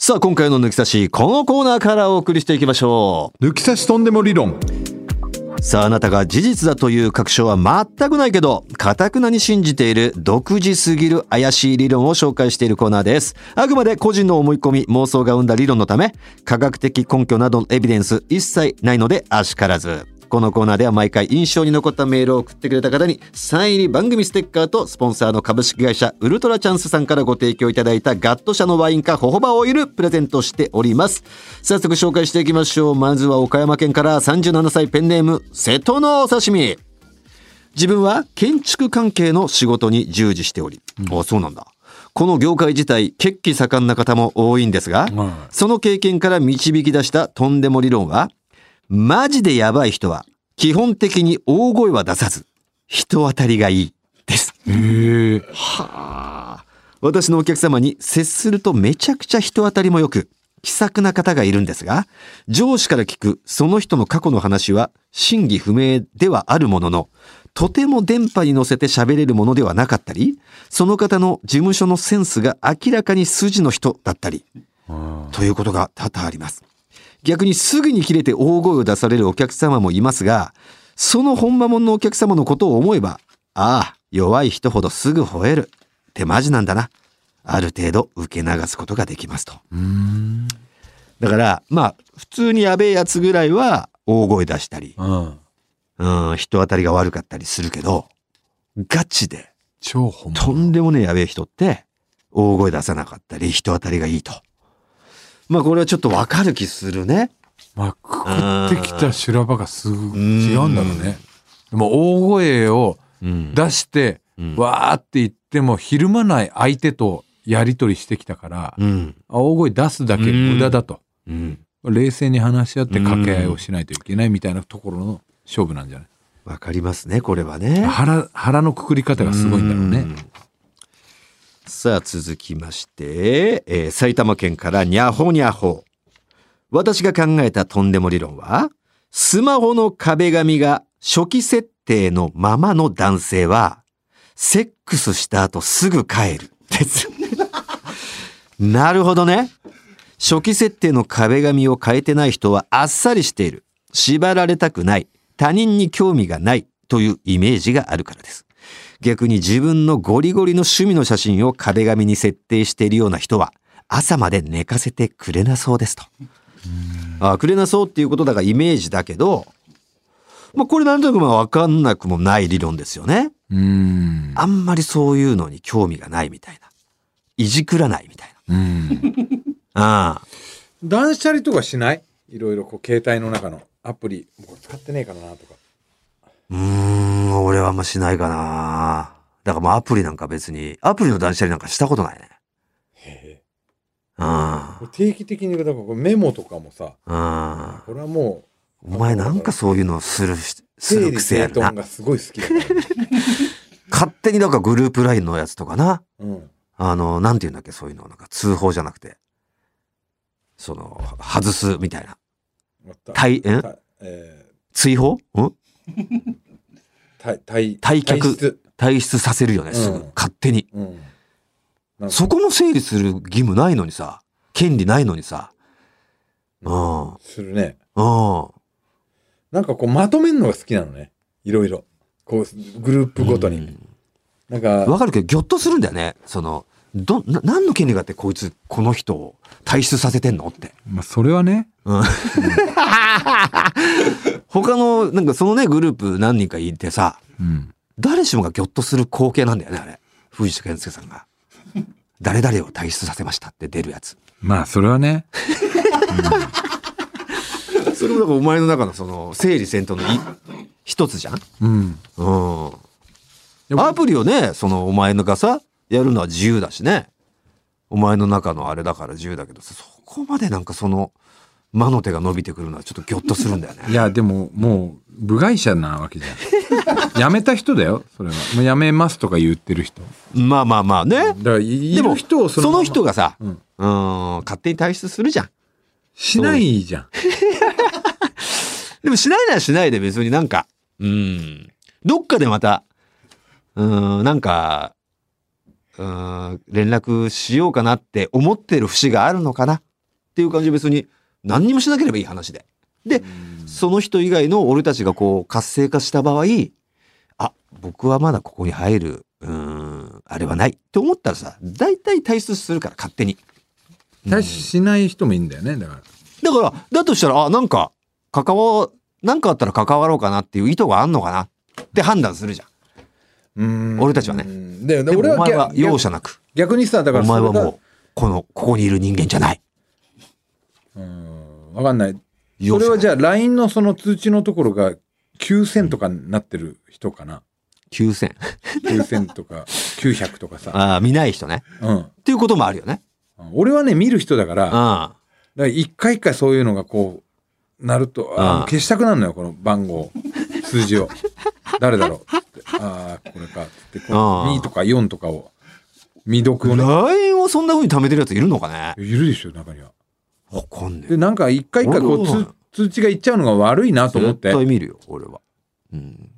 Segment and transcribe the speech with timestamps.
[0.00, 4.52] さあ今回の抜き差しこのコーナーからお送りしていきましょ抜き差しとんでも理論。
[4.52, 13.34] うさああなたが事実だという確証は全くないけどかたくなに信じている独自すぎる怪しい理論を紹介しているコーナーです。
[13.56, 31.24] あくまで個人の思い込み妄想が生んだ理論のため科学的根拠などのエビデンス一切ないのであしからずこのコーナーでは毎回印象に残ったメールを送ってくれた方にサイン入り番組ステッカーとスポンサーの株式会社ウルトラチャンスさんからご提供いただいたガット社のワインかホホバオイルプレゼントしております。
[31.62, 32.94] 早速紹介していきましょう。
[32.94, 36.76] まずは岡山県から37歳ペンネーム瀬戸のお刺身。
[37.74, 41.66] 自分は建築関係の仕事に従事しており、あそうなんだ。
[42.12, 48.28] この業界自体血気盛んな方も多いんですが、はいその経験から導き出したとんでも理論は
[48.88, 50.24] マジでやばい人は
[50.56, 52.46] 基本的に大声は出さず
[52.86, 53.94] 人当たりがいい
[54.26, 54.54] です。
[54.66, 56.64] へえはあ。
[57.00, 60.30] 私のお客様に接するとめちゃくちゃ人当たりも良く
[60.62, 62.06] 気さくな方がいるんですが
[62.48, 67.08] 上司から聞くその人の過去の話は真偽不明ではあるものの
[67.54, 70.38] とても電波に乗せて喋れるものではなかったり
[70.70, 74.44] その方の事務所のセンスが明らかに筋の人だったり
[75.32, 76.67] ということが多々あります
[77.22, 80.54] 逆にすぐに切れて大声を出されるお客様もいますが
[80.96, 83.20] その本間もんのお客様のことを思えば
[83.54, 85.70] ああ弱い人ほどすぐ吠える
[86.10, 86.90] ってマジなんだな。
[87.44, 89.54] ある程度受け流すことができますと。
[91.20, 95.38] だからまあ普通にやべえやつぐらいは大声出したり、うん。
[95.98, 98.08] うん、人当たりが悪かったりするけど
[98.88, 101.84] ガチで超本とんでもねえやべえ人って
[102.30, 104.32] 大声出さなかったり人当たりがいいと
[105.48, 107.30] まあこれはちょっとわかる気するね。
[107.74, 111.18] まあくくってきた修羅場がすぐ違うんだろうね。
[111.70, 114.56] でも大声をうん出してうん。
[114.56, 119.16] わーって言ってもひるまない相手とやり取りしてきたからうん。
[119.28, 121.00] 大声出すだけ無駄だと。
[121.26, 121.58] うん。
[121.84, 126.08] 冷静に話し合って掛け合いをしないといけないみたいなところの勝負なんじゃない？
[126.44, 127.84] わかりますねこれはね。
[127.84, 130.00] 腹腹のくくり方がすごいんだろうね。
[130.00, 130.16] ん
[131.68, 135.84] さあ続きまして、えー埼玉県からにゃほにゃほ。
[136.70, 138.70] 私が考えたとんでも理論は
[139.10, 143.82] スマホの壁紙が初期設定のままの男性は
[144.34, 146.50] セックスした後すぐ帰る。
[146.70, 147.08] です。
[148.58, 149.50] なるほどね。
[150.18, 153.64] 初期設定の壁紙を変えてない人はあっさりしている。
[153.92, 155.06] 縛られたくない。
[155.36, 156.66] 他人に興味がない。
[156.88, 158.47] というイメージがあるからです。
[159.00, 163.52] 逆に自分のゴリゴリの趣味の写真を壁紙に設定しているような人は
[163.88, 166.04] 朝まで寝かせてくれなそうですと。
[167.20, 169.46] あくれなそうっていうことだからイメージだけど、
[170.54, 173.30] まあ、これなんとなくまあ分かんなくもない理論ですよね。
[173.50, 176.68] うんあんまりそういうのに興味がないみたいな。
[177.36, 178.96] いじくらないみたいうんな。
[179.74, 180.26] ああ。
[180.84, 182.02] 断捨離とかしない？
[182.30, 185.54] いろいろこう携帯の中のアプリもうこれ使ってねえからなとか
[186.50, 189.14] うーん、俺はあんましないかな。
[189.44, 192.28] だからもうアプリなんか別に、アプリの断捨離なんかしたことないね。
[192.94, 193.42] へ
[194.18, 194.26] うん。
[194.82, 197.80] え定期的にだからメモとかもさうん。
[197.86, 198.44] これはも
[198.82, 201.72] うお前なんかそういうのするし、する癖やるな。
[201.72, 202.40] がすごい好き
[203.90, 206.02] 勝手になんかグループラインのやつとかな。
[206.18, 208.06] うん、あの、なんて言うんだっけ、そういうの。
[208.06, 209.16] なんか通報じゃなくて。
[210.56, 212.16] その、外すみたいな。
[212.84, 213.26] またた
[214.00, 215.14] え追放？
[215.14, 215.18] ん？
[215.34, 215.52] ー、
[217.18, 217.42] 退
[218.04, 219.96] 却退出させるよね、すぐ。
[219.96, 220.68] うん勝手に。
[220.72, 220.98] うん
[222.10, 224.22] そこも整理する義務ないのにさ。
[224.52, 225.50] 権利ないのにさ。
[226.62, 227.02] うん。
[227.12, 227.16] うん。
[227.18, 228.52] するねわ
[229.50, 231.10] なんかこうまとめるのが好きなのね
[231.44, 231.84] いろいろ
[232.24, 233.78] こうグループごとに、
[234.50, 236.14] なんかかるけど、ぎょっとするんだよね。
[236.26, 239.34] その、ど、な、何の権利があってこいつ、この人を
[239.64, 240.74] 退出させてんのって。
[240.86, 242.02] まあそれはねうん
[244.46, 249.98] 他の、なんかそのね、グループ何人かいてさ、うん誰しもがぎょっとする光景なんだよね、あれ。
[250.30, 251.26] 藤田健介さんが。
[252.20, 254.16] 誰々を退出させましたって出るやつ。
[254.40, 255.24] まあそれはね
[257.94, 260.06] それもだからお前の中のその、整理戦闘のい
[260.84, 261.40] 一つじゃん？
[261.60, 263.80] うんうん。
[263.80, 267.08] アプリをね、そのお前のがさ、やるのは自由だしね。
[267.90, 271.10] お前の中のあれだから自由だけどさ、そこまでなんかその、
[271.72, 273.84] 魔の手が伸びてくるのはちょっとギョッとするんだよね。
[273.88, 276.36] いやでももう部外者なわけじゃん
[277.14, 280.00] 辞めた人だよそれはもう辞めますとか言ってる人
[280.32, 281.16] まあまあまあね。
[281.16, 283.58] だからでもる人をそのままの人がさ、うんうん、
[284.44, 285.50] 勝手に退出するじゃん。
[286.14, 287.06] しないじゃん
[289.04, 290.66] でもしないならしないで別になんか、
[290.98, 291.70] うん、
[292.04, 292.82] どっかでまた、
[293.76, 294.96] うん、なんか、
[295.96, 299.74] うん、連絡しようかなって思ってる節があるのかな。
[299.74, 299.82] っ
[300.34, 301.06] ていう感じで別に
[301.48, 302.66] 何にもしなければいい話で。
[303.06, 303.22] で、
[303.66, 306.44] その人以外の俺たちがこう活性化した場合、
[307.38, 313.38] あ、僕はまだここに入る、うーん、あれはないって思ったらさ、大体退出するから勝手に。
[314.28, 316.02] 対しない人もいいんだよねだから
[316.42, 317.92] だから、だとしたら、あ、なんか、
[318.30, 318.90] 関わ、
[319.22, 322.68] なんかあったら関わろうかなっていう意図があんのかなって判断するじゃん。
[323.56, 326.40] うん俺たちはねうんででも俺はお前は逆容赦なく。
[326.54, 327.80] 逆にさだからお前はもう、
[328.14, 329.60] この、ここにいる人間じゃない。
[330.96, 331.27] うん
[331.78, 332.20] わかんない。
[332.66, 334.94] それはじゃあ LINE のその通知のところが
[335.38, 337.42] 9000とかになってる人かな。
[337.92, 338.34] 9000。
[338.84, 341.62] 9000とか900とかさ、ああ、見ない人ね。
[341.80, 343.02] うん、っていうこともあるよね。
[343.52, 345.16] 俺はね見る人だからだかあ
[345.54, 347.22] ら一回一回そういうのがこ
[347.80, 350.10] うなるとあああ消したくなるのよこの番号。
[350.64, 351.08] 数字を。
[351.78, 352.36] 誰だろう。
[352.36, 355.52] ってああこれかってこの2とか4とかを。
[356.24, 356.72] 未読あ。
[356.72, 356.84] をね。
[356.84, 358.94] LINE をそんな風に貯めてるやついるのかね？
[358.98, 359.92] いるでしょ中には。
[361.08, 365.40] でなんか一回一回こう通通知がいっちゃうのが悪いなと思っ絶て対見るよ、俺は。
[365.92, 366.30] うん。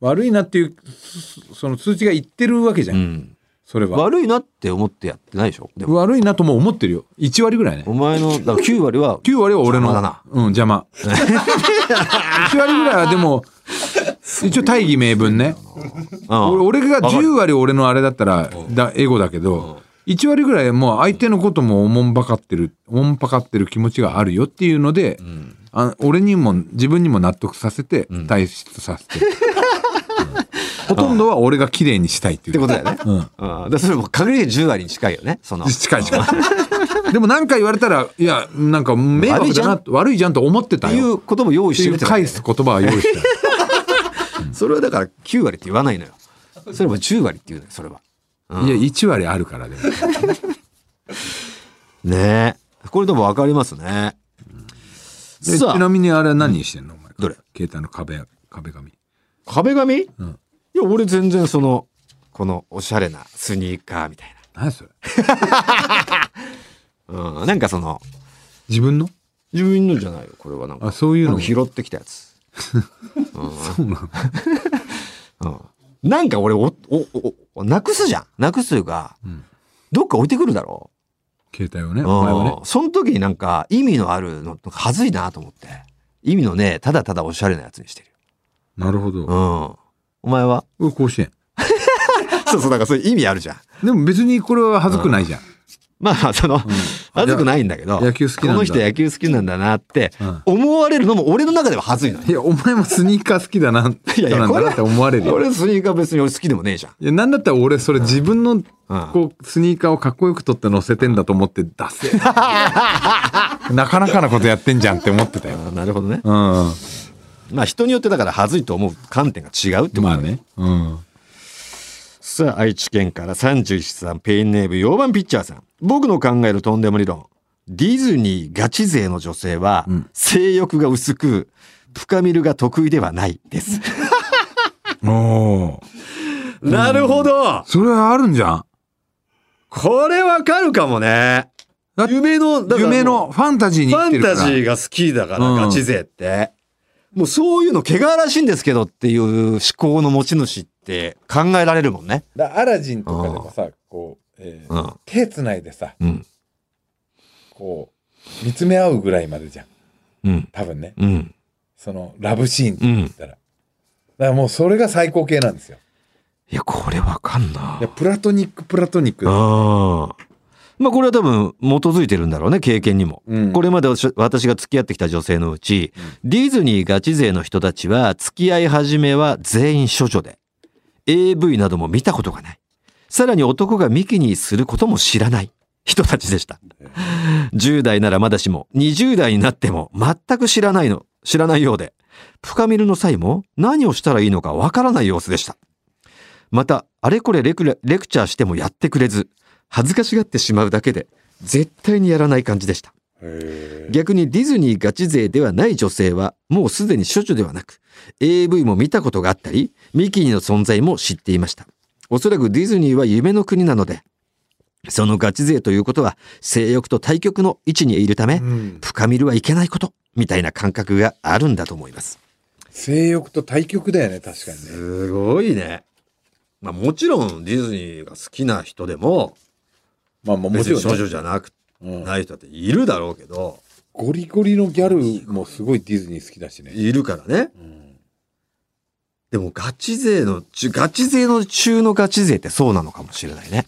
[0.00, 3.36] 悪いなっていうそその通知がいってるわけじゃん、うん。
[3.64, 3.98] それは。
[3.98, 5.70] 悪いなって思ってやってないでしょ？
[5.76, 7.04] でも、悪いなとも思ってるよ。
[7.18, 7.84] 1割ぐらいね。
[7.86, 9.90] お前の、だから9割は、 9割は俺の
[10.30, 10.86] うん邪魔。
[10.94, 13.42] 1割ぐらいはでも
[14.44, 15.56] 一応大義名分ね。
[16.28, 25.20] うん俺俺がわかる10割俺のあれだったらだエゴだけど1割ぐらいもう相手のこともおもんばかってるおもんぱかってる気持ちがあるよっていうので、
[25.70, 29.38] あ俺にも自分にも納得させて退出させて、 うん
[30.88, 32.98] ほとんどは俺が綺麗にしたいっていうってことだよね。
[33.38, 33.70] うんうん。
[33.70, 35.38] で、それも確率10割に近いよね。
[35.42, 35.66] その。
[35.66, 36.20] 近い近い
[37.12, 43.22] でも何か言われたらいやなんか迷惑だな悪いじゃんと思ってったていようことも用意してるってね返す言葉は用意してる
[44.52, 46.10] それはだから9割って言わないのよ。
[46.72, 48.00] それも10割って言うのよ、それは。
[48.50, 49.82] うんいや1割あるからでも
[52.04, 52.16] ね
[52.86, 52.88] え。
[52.90, 54.16] これでもわかりますね。
[55.40, 56.94] でちさあ、なみにあれは何してんの？
[56.94, 57.36] お前どれ？
[57.56, 58.92] 携帯の壁壁紙
[59.46, 59.94] 壁紙？
[59.96, 60.38] いうん
[60.74, 61.86] や、俺全然その、
[62.32, 64.90] このおしゃれなスニーカーみたい何それ？
[67.08, 67.30] な。
[67.40, 67.46] うん。
[67.46, 68.00] なんかその、
[68.68, 69.08] 自分の？
[69.52, 70.88] 自分のじゃないよ、これはなんか。
[70.88, 71.32] あそういうの？
[71.32, 72.34] なんか拾ってきたやつ。
[72.62, 72.78] そ
[73.82, 74.08] うなの？
[75.40, 75.60] うん。
[76.02, 77.06] なんか俺お、お、
[77.54, 78.26] お、なくすじゃん。
[78.38, 79.44] なくすというか、ん
[79.90, 80.90] どっか置いてくるだろ
[81.54, 82.08] 携帯をねう。
[82.08, 85.68] お前はねうんその時になんか意味のあるの、はずいなと思って。
[86.22, 88.08] 意味のね、ただただおしゃれなやつにしてる
[88.76, 89.26] なるほどよ。
[89.26, 89.76] うん。
[90.22, 90.64] お前は？
[90.78, 91.32] うん甲子園
[92.46, 93.86] そうそう、だからそういう意味あるじゃん。
[93.86, 95.40] でも別にこれは恥ずくないじゃん
[96.00, 96.62] まあ、その、
[97.12, 98.52] 恥ずくないんだけど、野球好きなんだ。
[98.54, 100.42] この人野球好きなんだなってうん。
[100.46, 102.24] 思われるのも俺の中では恥ずいのよ。
[102.28, 105.34] いやお前もスニーカー好きだないやいやんだなって思われるよ。
[105.34, 106.92] 俺スニーカー別に俺好きでもねえじゃん。
[107.00, 108.64] いやなんだったら俺それ自分のうん。
[109.12, 112.16] こうスニーカーをかっこよく撮って載せてんだと思って出せ。
[113.74, 115.58] なかなかなことやってんじゃんって思ってたよ。
[115.68, 116.20] あなるほどね。
[116.22, 116.72] うん。
[117.52, 120.38] まあ人によってだから恥ずいと思う観点が違うってことまあね。
[120.56, 120.98] うん。
[122.20, 125.62] さあ、愛知県から31さん、ペインネーム4番ピッチャーさん。
[125.80, 127.26] 僕の考えるとんでも理論。
[127.68, 131.48] ディズニーガチ勢の女性は、うん性欲が薄く、
[131.96, 133.80] 深見るが得意ではないです。
[135.04, 135.82] おお
[136.62, 138.64] なるほどそれはあるんじゃん
[139.68, 141.50] これわかるかもね。
[141.94, 146.52] だ夢の、夢のファンタジーにファン生きてるからタジーが好きだから、うんガチ勢って。
[147.14, 152.24] もうそういうの汚らしいんですけどっていう思考の持ち主って考えられるもんね。
[152.36, 154.92] だアラジンとかでもさこう、えーうん。
[155.04, 156.26] 手つないでさうん。
[157.54, 157.90] こ
[158.42, 159.66] う見つめ合うぐらいまでじゃん
[160.24, 160.48] うん。
[160.52, 161.34] 多分ねうん。
[161.76, 162.96] そのラブシーンってうん。
[162.96, 163.38] 言ったら、だか
[164.18, 165.78] らもうそれが最高形なんですよ
[166.50, 170.16] いや、これわかんないやプラトニックプラトニックだああ。
[170.78, 173.22] まあこれは多分基づいてるんだろうね、経験にも。
[173.26, 175.92] うんこれまで私私が付き合ってきた女性のうち、
[176.24, 180.38] ディズニーガチ勢の人たちは付き合い始めは全員処女で、
[181.06, 182.58] AV なども見たことがない。
[183.08, 185.50] さらに男がミキにすることも知らない
[185.84, 186.60] 人たちでした。
[187.54, 191.94] 10代ならまだしも、20代になっても全く知らないの、知らないようで、
[192.44, 195.56] 深見るの際も何をしたらいいのかわからない様子でした。
[196.50, 199.28] また、あれこれレクレレクチャーしてもやってくれず、
[199.68, 201.06] 恥ずかしがってしまうだけで、
[201.42, 202.92] 絶対にやらない感じでした。
[203.90, 207.80] 逆にディズニーガチ勢ではない女性は、もうすでに処女ではなく、
[208.20, 211.66] AV も見たことがあったり、ミキーの存在も知っていました。
[212.10, 214.02] おそらくディズニーは夢の国なので、
[214.88, 222.18] そのガチ勢ということは、性欲と対極の位置にいるためう、ん深見るはいけないこと、みたいな感覚があるんだと思います。
[222.70, 225.82] 性欲と対極だよね確かにねすごいね。
[226.60, 229.36] まあもちろんディズニーが好きな人でも、
[230.24, 231.50] まあまあももちろんね、少女じゃなく
[231.82, 233.58] うんない人だっているだろうけど、
[233.92, 236.72] ゴリゴリのギャルもすごいディズニー好きだしね。
[236.72, 237.50] いるからね。
[237.60, 237.87] うん
[239.30, 243.66] でもガチ勢の、ちガチ勢の中のガチ勢ってそうなのかもしれないね。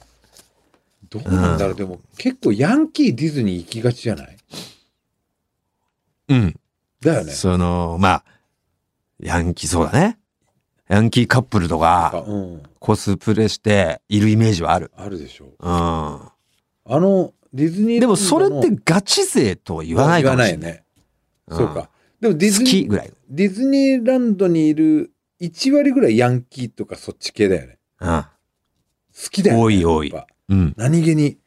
[1.10, 4.36] どうなんだろう、でも結構ヤンキーディズニー行きがちじゃない？
[6.28, 6.56] うん。
[7.00, 7.32] だよね。
[7.32, 8.24] その、まあ、
[9.18, 10.18] ヤンキーそうだね。
[10.88, 12.62] ヤンキーカップルとかうん。
[12.78, 14.90] コスプレしているイメージはある。
[14.96, 15.46] あるでしょ。
[15.58, 15.68] うん。
[15.68, 16.30] あ
[16.86, 20.58] の、ディズニーでもそれってガチ勢とは言わないかもしれない。
[20.60, 20.84] 言わないね。
[21.48, 21.90] うんそうか。
[22.20, 23.12] でもディズ好ニー、きぐらい。
[23.28, 27.78] ディズニーランドにいる1割ぐらいヤンキーとかそっち系だよね。
[28.00, 28.22] うん。
[28.22, 28.28] 好
[29.30, 29.62] きだよね。
[29.62, 30.12] 多い多い
[30.48, 30.74] うん。
[30.76, 31.38] 何気に、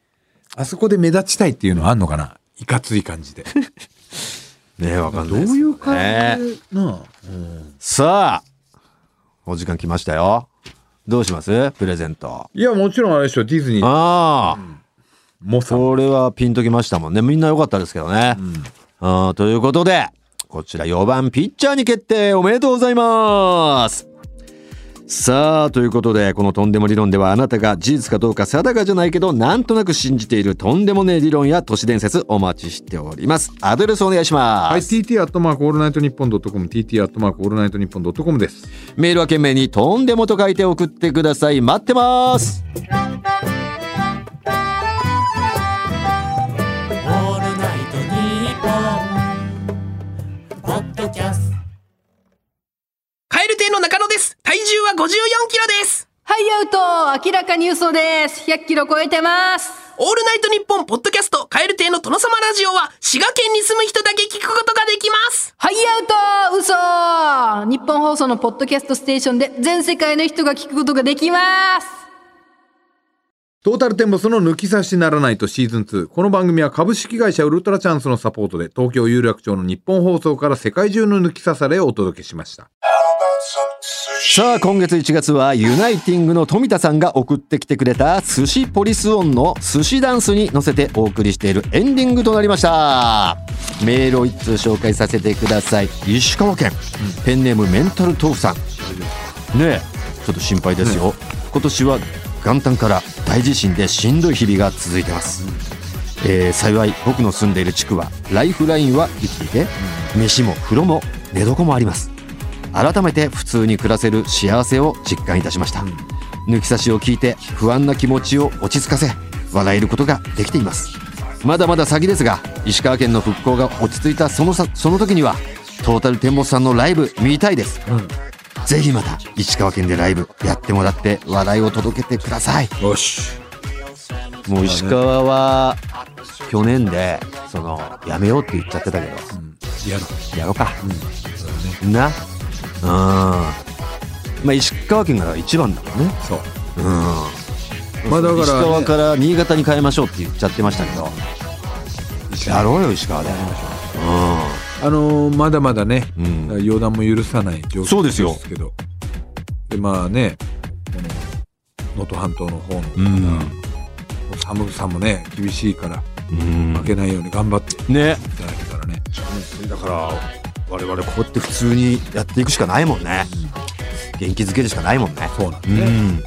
[0.56, 2.38] あそこで目立ちたいっていうのはあんのかな？
[2.58, 3.44] いかつい感じで。
[4.78, 6.90] ねえ、わかんどうないですよいう感ねじでな？
[6.90, 8.78] あ、うんさあ、
[9.46, 10.48] お時間来ましたよ。
[11.06, 11.70] どうします？
[11.72, 12.50] プレゼント。
[12.54, 13.86] いや、もちろんあれでしょ、ディズニー。
[13.86, 14.58] ああ、
[15.40, 15.78] モさん。
[15.78, 17.22] これはピンときましたもんね。
[17.22, 18.36] みんな良かったですけどね。
[19.00, 20.08] あーということで、
[20.48, 24.08] こちら4番ピッチャーに決定おめでとうございます。
[25.06, 33.52] さあということでこのとんでも理論ではあなたが事実かどうか定かじゃないけどなんとなく信じているとんでもねえ理論や都市伝説お待ちしております。
[33.60, 38.66] アドレスお願いします、はい、TT アットマークオールナイトニッポンドットコム、TT アットマークオールナイトニッポンドットコムです。
[38.96, 41.60] メールは懸命にとんでもと書いて送ってください。
[41.60, 42.64] 待ってます
[56.64, 58.50] はい、アウト明らかに嘘です。
[58.50, 59.70] 100キロ超えてます。
[59.98, 65.54] オールナイトニッポンポッドキャスト、カエル亭の殿様ラジオは、滋賀県に住む人だけ聞くことができます。
[65.58, 71.38] はい、アウト嘘日本放送のポッドキャストステーションで全世界の人が聞くことができま
[71.80, 71.86] す。
[73.62, 76.06] トータルテンボスの抜き差しならないとシーズン2。
[76.08, 82.70] この番組は株式会社ウルトラチャンスのサポートで東京有楽町の日本放送から世界中の抜き差されをお届けしました。
[84.20, 93.36] さあ今月1月はユナイティングの富田さんが送ってきてくれた寿司ポリスオンの寿司ダンスに乗せてお送りしているエンディングとなりました。
[93.84, 95.88] メールを1通紹介させてください。
[96.06, 96.70] 石川県。
[97.24, 98.54] ペンネームメンタル豆腐さん。
[99.58, 101.14] ねえちょっと心配ですよ、
[101.52, 101.98] 今年は
[102.44, 105.46] 元旦から大地震でしんどい日々が続いてます、
[106.26, 109.66] えー幸い僕の住んでいる地区はライフラインは生きていて
[110.16, 112.13] 飯も風呂も寝床もあります
[112.74, 115.84] 改めて普通に暮らせる幸せを実感いたしました、
[116.48, 119.10] 抜き差しを聞いて不安な気持ちを落ち着かせ
[119.52, 120.98] 笑えることができています。
[121.44, 125.36] まだまだ先ですが石川県の復興が落ち着いたそのさその時には
[125.84, 127.80] トータルテンボスさんのライブ見たいです、
[128.66, 132.68] ぜひまた石川県でライブやってもらって話題を届けてください。
[132.82, 133.20] よし。
[134.48, 135.76] もう石川は
[136.50, 139.12] 去年でそのやめようって言っちゃってたけど、
[139.88, 140.38] やろう。
[140.38, 140.72] やろうか、
[141.84, 142.10] な
[142.84, 146.14] うんまあ石川県が一番だもんね。
[146.22, 146.38] そう。
[146.78, 146.84] うん。
[148.10, 151.08] まあだからね石川から新潟に変えましょうって言っちゃってましたけど。
[152.46, 153.30] やろうよ石川で。
[154.82, 156.22] あのーまだまだね、う
[156.58, 156.62] ん。
[156.62, 158.36] 予断も許さない状況そうですよ。
[158.46, 158.74] けど。
[159.70, 160.36] で、まあね、
[161.96, 163.38] 能登半島の方の方、うん。
[164.46, 166.74] 寒さもね、厳しいから、うん。
[166.74, 169.02] 負けないように頑張っていねただけたらね。
[169.70, 170.43] だから
[170.74, 173.26] 我々こうやって普通にやっていくしかないもんね。
[174.18, 175.30] 元気づけるしかないもんね。
[175.36, 175.80] そうなんだね。
[175.82, 176.22] うん。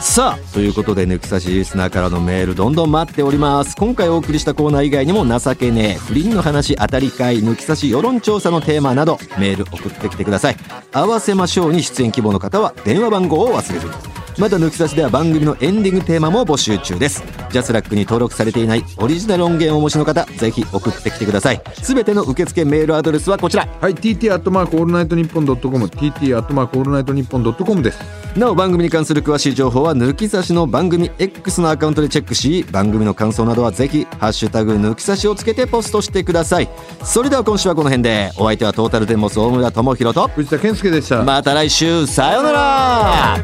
[0.00, 3.76] さあということで抜き差しリスナーからのメールどんどん待っております。
[3.76, 10.56] 今回お送りしたコーナー以外にも情けねえ不倫の話当たり会抜き差し世論調査のテーマなどメール送ってきてください。
[10.92, 13.92] 合わせましょうに出演希望の方は電話番号を忘れずに
[14.40, 17.22] また抜き差しでは番組のエンディングテーマも募集中です。
[17.50, 21.60] JASRAC に登録されていないオリジナル音源をお持ちの方ぜひ送ってきてください。
[21.82, 23.68] すべての受付メールアドレスはこちら。
[23.82, 27.98] はい、TT アットマークオールナイトニッポンドットコム、TT アットマークオールナイトニッポンドットコムです。
[28.34, 36.68] なお番組に関する詳しい情報は抜き差しの番組 X のアカウントでチェックし番組の感想などはぜひ「ハッシュタグ抜き差し」をつけてポストしてください。
[37.04, 41.22] それでは今週はこの辺でお相手はトータルテンボス大村智広と藤田健介でした。
[41.24, 43.38] また来週さようなら